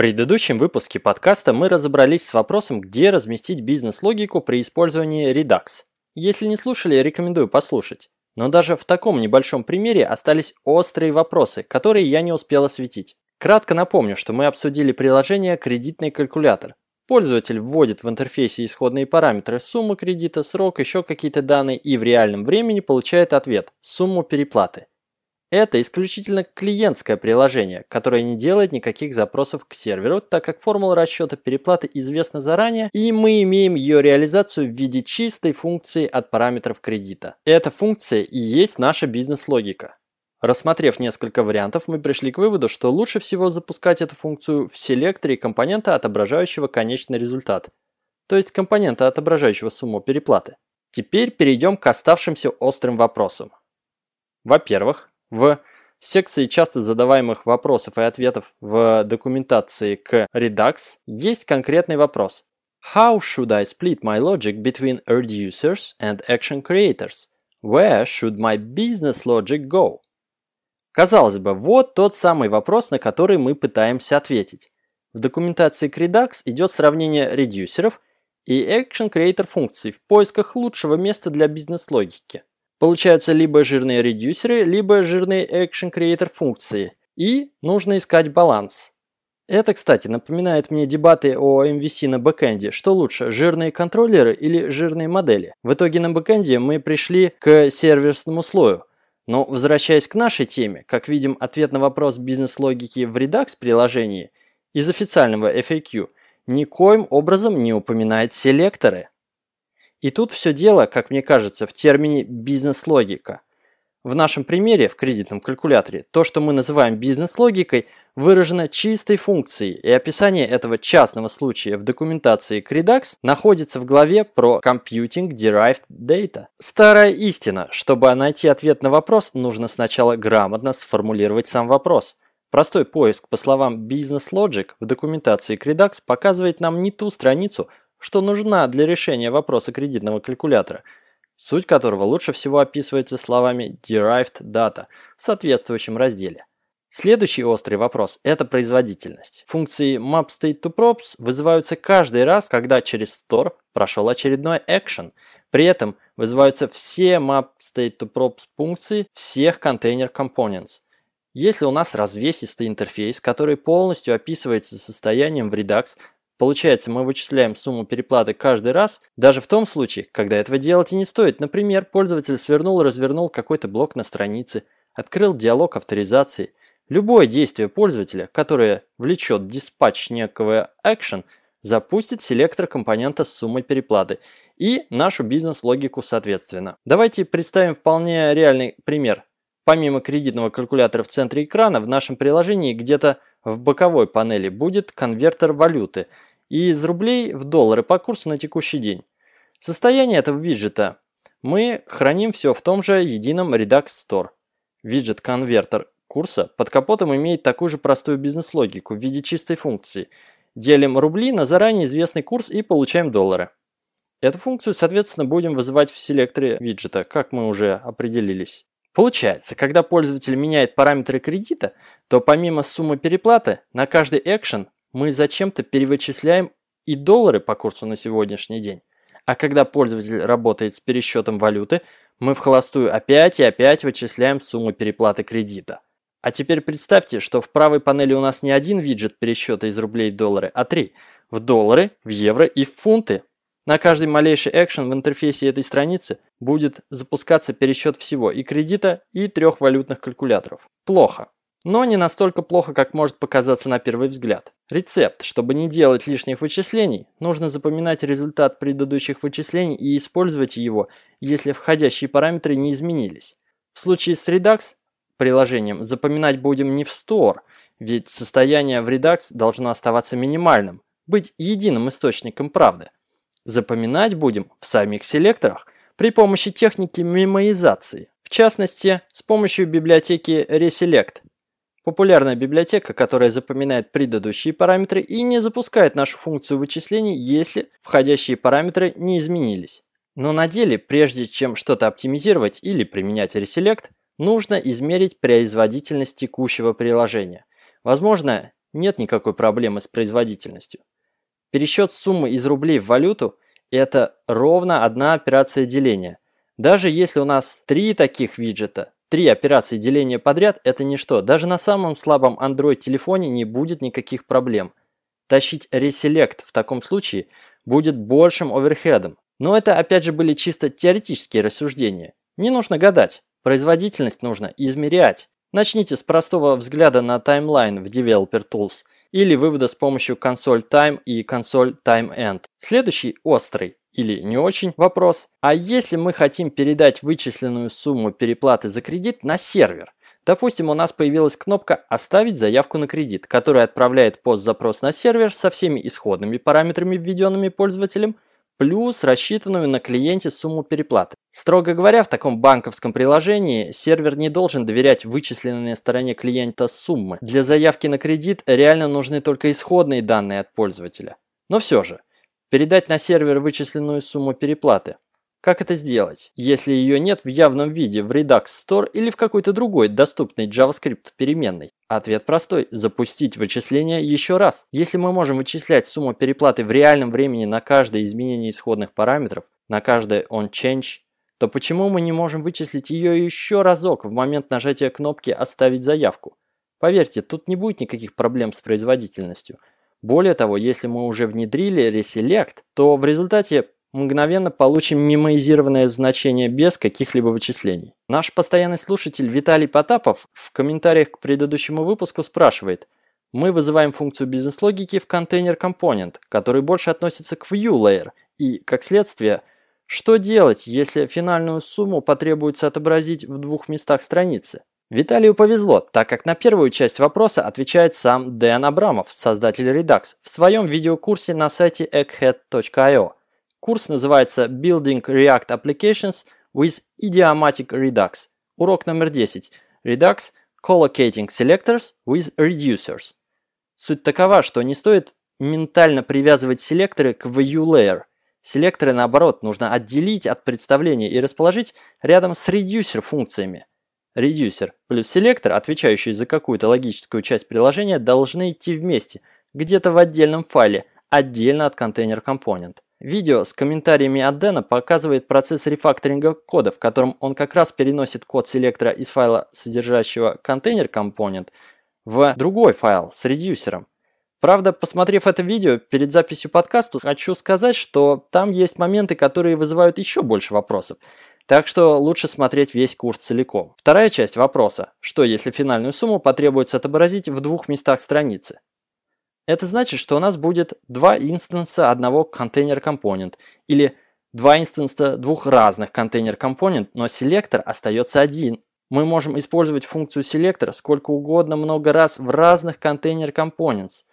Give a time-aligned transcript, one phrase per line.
[0.00, 5.82] предыдущем выпуске подкаста мы разобрались с вопросом, где разместить бизнес-логику при использовании Redux.
[6.14, 8.08] Если не слушали, рекомендую послушать.
[8.34, 13.16] Но даже в таком небольшом примере остались острые вопросы, которые я не успел осветить.
[13.36, 16.76] Кратко напомню, что мы обсудили приложение «Кредитный калькулятор».
[17.06, 22.46] Пользователь вводит в интерфейсе исходные параметры, сумму кредита, срок, еще какие-то данные и в реальном
[22.46, 24.86] времени получает ответ– сумму переплаты.
[25.50, 31.36] Это исключительно клиентское приложение, которое не делает никаких запросов к серверу, так как формула расчета
[31.36, 37.34] переплаты известна заранее, и мы имеем ее реализацию в виде чистой функции от параметров кредита.
[37.44, 39.96] Эта функция и есть наша бизнес-логика.
[40.40, 45.36] Рассмотрев несколько вариантов, мы пришли к выводу, что лучше всего запускать эту функцию в селекторе
[45.36, 47.70] компонента, отображающего конечный результат,
[48.28, 50.56] то есть компонента, отображающего сумму переплаты.
[50.92, 53.52] Теперь перейдем к оставшимся острым вопросам.
[54.44, 55.60] Во-первых, в
[56.00, 62.44] секции часто задаваемых вопросов и ответов в документации к Redux есть конкретный вопрос.
[62.94, 67.28] How should I split my logic between reducers and action creators?
[67.62, 69.98] Where should my business logic go?
[70.92, 74.72] Казалось бы, вот тот самый вопрос, на который мы пытаемся ответить.
[75.12, 78.00] В документации к Redux идет сравнение редюсеров
[78.46, 82.42] и action creator функций в поисках лучшего места для бизнес-логики.
[82.80, 86.94] Получаются либо жирные редюсеры, либо жирные Action Creator функции.
[87.14, 88.94] И нужно искать баланс.
[89.46, 92.70] Это, кстати, напоминает мне дебаты о MVC на бэкэнде.
[92.70, 95.52] Что лучше, жирные контроллеры или жирные модели?
[95.62, 98.84] В итоге на бэкэнде мы пришли к сервисному слою.
[99.26, 104.30] Но возвращаясь к нашей теме, как видим, ответ на вопрос бизнес-логики в Redux приложении
[104.72, 106.08] из официального FAQ
[106.46, 109.09] никоим образом не упоминает селекторы.
[110.00, 113.42] И тут все дело, как мне кажется, в термине «бизнес-логика».
[114.02, 119.90] В нашем примере в кредитном калькуляторе то, что мы называем бизнес-логикой, выражено чистой функцией, и
[119.90, 126.46] описание этого частного случая в документации Credax находится в главе про Computing Derived Data.
[126.58, 132.16] Старая истина, чтобы найти ответ на вопрос, нужно сначала грамотно сформулировать сам вопрос.
[132.50, 137.68] Простой поиск по словам Logic в документации Credax показывает нам не ту страницу,
[138.00, 140.82] что нужна для решения вопроса кредитного калькулятора,
[141.36, 146.44] суть которого лучше всего описывается словами derived data в соответствующем разделе.
[146.88, 149.44] Следующий острый вопрос– это производительность.
[149.46, 155.12] Функции mapStateToProps вызываются каждый раз, когда через store прошел очередной action.
[155.50, 160.80] При этом вызываются все mapStateToProps функции всех container components.
[161.32, 165.96] Если у нас развесистый интерфейс, который полностью описывается состоянием в Redux,
[166.40, 170.96] Получается, мы вычисляем сумму переплаты каждый раз, даже в том случае, когда этого делать и
[170.96, 171.38] не стоит.
[171.38, 174.62] Например, пользователь свернул развернул какой-то блок на странице,
[174.94, 176.54] открыл диалог авторизации.
[176.88, 181.24] Любое действие пользователя, которое влечет диспатч некого action,
[181.60, 184.18] запустит селектор компонента с суммой переплаты
[184.56, 186.78] и нашу бизнес-логику соответственно.
[186.86, 189.24] Давайте представим вполне реальный пример.
[189.66, 195.52] Помимо кредитного калькулятора в центре экрана, в нашем приложении где-то в боковой панели будет конвертер
[195.52, 196.06] валюты–
[196.50, 199.02] и из рублей в доллары по курсу на текущий день.
[199.58, 200.98] Состояние этого виджета
[201.42, 204.28] мы храним все в том же едином Redux Store.
[204.82, 210.08] Виджет-конвертер курса под капотом имеет такую же простую бизнес-логику в виде чистой функции.
[210.54, 213.50] Делим рубли на заранее известный курс и получаем доллары.
[214.20, 218.66] Эту функцию, соответственно, будем вызывать в селекторе виджета, как мы уже определились.
[218.92, 221.74] Получается, когда пользователь меняет параметры кредита,
[222.08, 226.52] то помимо суммы переплаты, на каждый экшен мы зачем-то перевычисляем
[226.84, 228.80] и доллары по курсу на сегодняшний день.
[229.26, 231.82] А когда пользователь работает с пересчетом валюты,
[232.18, 235.80] мы в холостую опять и опять вычисляем сумму переплаты кредита.
[236.22, 240.10] А теперь представьте, что в правой панели у нас не один виджет пересчета из рублей
[240.10, 240.94] в доллары, а три.
[241.30, 243.22] В доллары, в евро и в фунты.
[243.66, 249.28] На каждый малейший экшен в интерфейсе этой страницы будет запускаться пересчет всего и кредита, и
[249.28, 250.68] трех валютных калькуляторов.
[250.84, 251.30] Плохо.
[251.64, 254.54] Но не настолько плохо, как может показаться на первый взгляд.
[254.70, 255.22] Рецепт.
[255.22, 260.88] Чтобы не делать лишних вычислений, нужно запоминать результат предыдущих вычислений и использовать его,
[261.20, 263.36] если входящие параметры не изменились.
[263.74, 264.76] В случае с Redux
[265.18, 267.40] приложением запоминать будем не в Store,
[267.78, 272.90] ведь состояние в Redux должно оставаться минимальным, быть единым источником правды.
[273.44, 275.66] Запоминать будем в самих селекторах
[275.96, 281.16] при помощи техники мемоизации, в частности, с помощью библиотеки Reselect–
[281.90, 288.94] Популярная библиотека, которая запоминает предыдущие параметры и не запускает нашу функцию вычислений, если входящие параметры
[288.94, 289.82] не изменились.
[290.14, 297.44] Но на деле, прежде чем что-то оптимизировать или применять реселект, нужно измерить производительность текущего приложения.
[297.82, 300.82] Возможно, нет никакой проблемы с производительностью.
[301.50, 303.36] Пересчет суммы из рублей в валюту–
[303.72, 306.20] это ровно одна операция деления.
[306.56, 311.20] Даже если у нас три таких виджета, три операции деления подряд– это ничто.
[311.20, 314.72] Даже на самом слабом Android-телефоне не будет никаких проблем.
[315.26, 317.26] Тащить реселект в таком случае
[317.66, 319.18] будет большим оверхедом.
[319.38, 322.14] Но это опять же были чисто теоретические рассуждения.
[322.36, 323.22] Не нужно гадать.
[323.42, 325.28] Производительность нужно измерять.
[325.52, 331.00] Начните с простого взгляда на таймлайн в Developer Tools или вывода с помощью консоль Time
[331.04, 332.42] и консоль Time End.
[332.58, 335.26] Следующий острый или не очень вопрос.
[335.40, 339.92] А если мы хотим передать вычисленную сумму переплаты за кредит на сервер?
[340.26, 345.50] Допустим, у нас появилась кнопка «Оставить заявку на кредит», которая отправляет пост-запрос на сервер со
[345.50, 348.16] всеми исходными параметрами, введенными пользователем–
[348.60, 351.16] плюс рассчитанную на клиенте сумму переплаты.
[351.30, 357.16] Строго говоря, в таком банковском приложении сервер не должен доверять вычисленной стороне клиента суммы.
[357.22, 361.16] Для заявки на кредит реально нужны только исходные данные от пользователя.
[361.48, 362.00] Но все же,
[362.50, 364.96] передать на сервер вычисленную сумму переплаты
[365.42, 369.54] как это сделать, если ее нет в явном виде в Redux Store или в какой-то
[369.54, 371.70] другой доступной JavaScript переменной?
[371.88, 374.66] Ответ простой– запустить вычисление еще раз.
[374.70, 379.80] Если мы можем вычислять сумму переплаты в реальном времени на каждое изменение исходных параметров, на
[379.80, 380.98] каждое onChange,
[381.38, 386.36] то почему мы не можем вычислить ее еще разок в момент нажатия кнопки «Оставить заявку»?
[386.78, 389.58] Поверьте, тут не будет никаких проблем с производительностью.
[390.02, 396.78] Более того, если мы уже внедрили Reselect, то в результате мгновенно получим мемоизированное значение без
[396.78, 397.94] каких-либо вычислений.
[398.08, 402.88] Наш постоянный слушатель Виталий Потапов в комментариях к предыдущему выпуску спрашивает,
[403.32, 408.82] мы вызываем функцию бизнес-логики в контейнер компонент, который больше относится к view layer, и, как
[408.82, 409.42] следствие,
[409.86, 414.62] что делать, если финальную сумму потребуется отобразить в двух местах страницы?
[414.90, 420.28] Виталию повезло, так как на первую часть вопроса отвечает сам Дэн Абрамов, создатель Redux, в
[420.28, 423.12] своем видеокурсе на сайте egghead.io.
[423.60, 428.30] Курс называется Building React Applications with Idiomatic Redux.
[428.56, 429.52] Урок номер 10.
[429.86, 430.32] Redux
[430.66, 433.12] Collocating Selectors with Reducers.
[433.76, 438.02] Суть такова, что не стоит ментально привязывать селекторы к view layer.
[438.42, 443.66] Селекторы, наоборот, нужно отделить от представления и расположить рядом с редюсер функциями.
[444.20, 449.22] Редюсер плюс селектор, отвечающий за какую-то логическую часть приложения, должны идти вместе,
[449.54, 452.82] где-то в отдельном файле, отдельно от контейнер компонент.
[453.00, 458.26] Видео с комментариями от Дэна показывает процесс рефакторинга кода, в котором он как раз переносит
[458.26, 461.50] код селектора из файла, содержащего контейнер компонент,
[462.04, 463.86] в другой файл с редюсером.
[464.40, 469.98] Правда, посмотрев это видео перед записью подкаста, хочу сказать, что там есть моменты, которые вызывают
[469.98, 470.96] еще больше вопросов.
[471.46, 473.74] Так что лучше смотреть весь курс целиком.
[473.76, 474.92] Вторая часть вопроса.
[475.00, 478.60] Что если финальную сумму потребуется отобразить в двух местах страницы?
[479.46, 483.36] Это значит, что у нас будет два инстанса одного container component
[483.66, 483.96] или
[484.32, 488.60] два инстанса двух разных container component, но селектор остается один.
[488.90, 494.04] Мы можем использовать функцию селектор сколько угодно много раз в разных container components.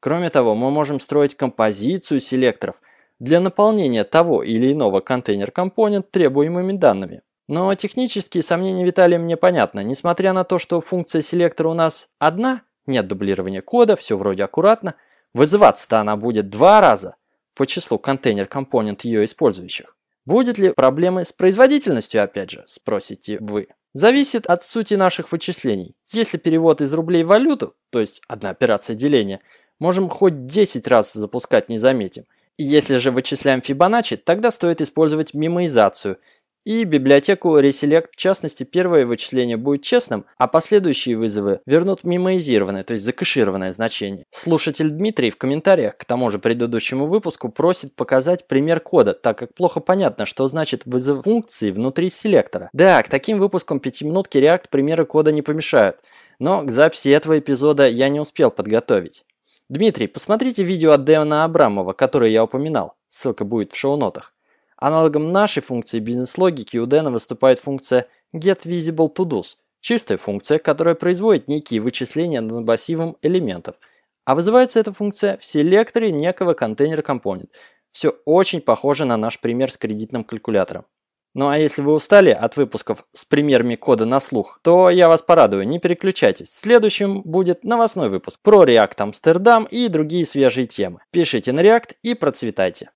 [0.00, 2.80] Кроме того, мы можем строить композицию селекторов
[3.20, 7.22] для наполнения того или иного container component требуемыми данными.
[7.48, 9.82] Но технические сомнения Виталия мне понятны.
[9.82, 14.94] Несмотря на то, что функция селектора у нас одна– нет дублирования кода, все вроде аккуратно.
[15.34, 17.16] Вызываться-то она будет два раза
[17.54, 19.96] по числу container component ее использующих.
[20.24, 23.68] Будет ли проблемы с производительностью, опять же, спросите вы.
[23.94, 25.96] Зависит от сути наших вычислений.
[26.12, 29.40] Если перевод из рублей в валюту, то есть одна операция деления,
[29.78, 32.24] можем хоть 10 раз запускать не заметим.
[32.58, 36.18] Если же вычисляем Fibonacci, тогда стоит использовать мимоизацию–
[36.68, 42.92] и библиотеку Reselect, в частности, первое вычисление будет честным, а последующие вызовы вернут мимоизированное, то
[42.92, 44.24] есть закэшированное значение.
[44.30, 49.54] Слушатель Дмитрий в комментариях к тому же предыдущему выпуску просит показать пример кода, так как
[49.54, 52.68] плохо понятно, что значит вызов функции внутри селектора.
[52.74, 56.00] Да, к таким выпускам пятиминутки React примеры кода не помешают,
[56.38, 59.24] но к записи этого эпизода я не успел подготовить.
[59.68, 62.94] Дмитрий, посмотрите видео от Дэна Абрамова, которое я упоминал.
[63.08, 64.32] Ссылка будет в шоу-нотах.
[64.78, 72.40] Аналогом нашей функции бизнес-логики у Дэна выступает функция getVisibleToDo's, чистая функция, которая производит некие вычисления
[72.40, 73.76] над массивом элементов,
[74.24, 77.50] а вызывается эта функция в селекторе некого контейнер-компонент.
[77.90, 80.86] Все очень похоже на наш пример с кредитным калькулятором.
[81.38, 85.22] Ну а если вы устали от выпусков с примерами кода на слух, то я вас
[85.22, 86.50] порадую, не переключайтесь.
[86.50, 90.98] Следующим будет новостной выпуск про React Amsterdam и другие свежие темы.
[91.12, 92.86] Пишите на React и процветайте.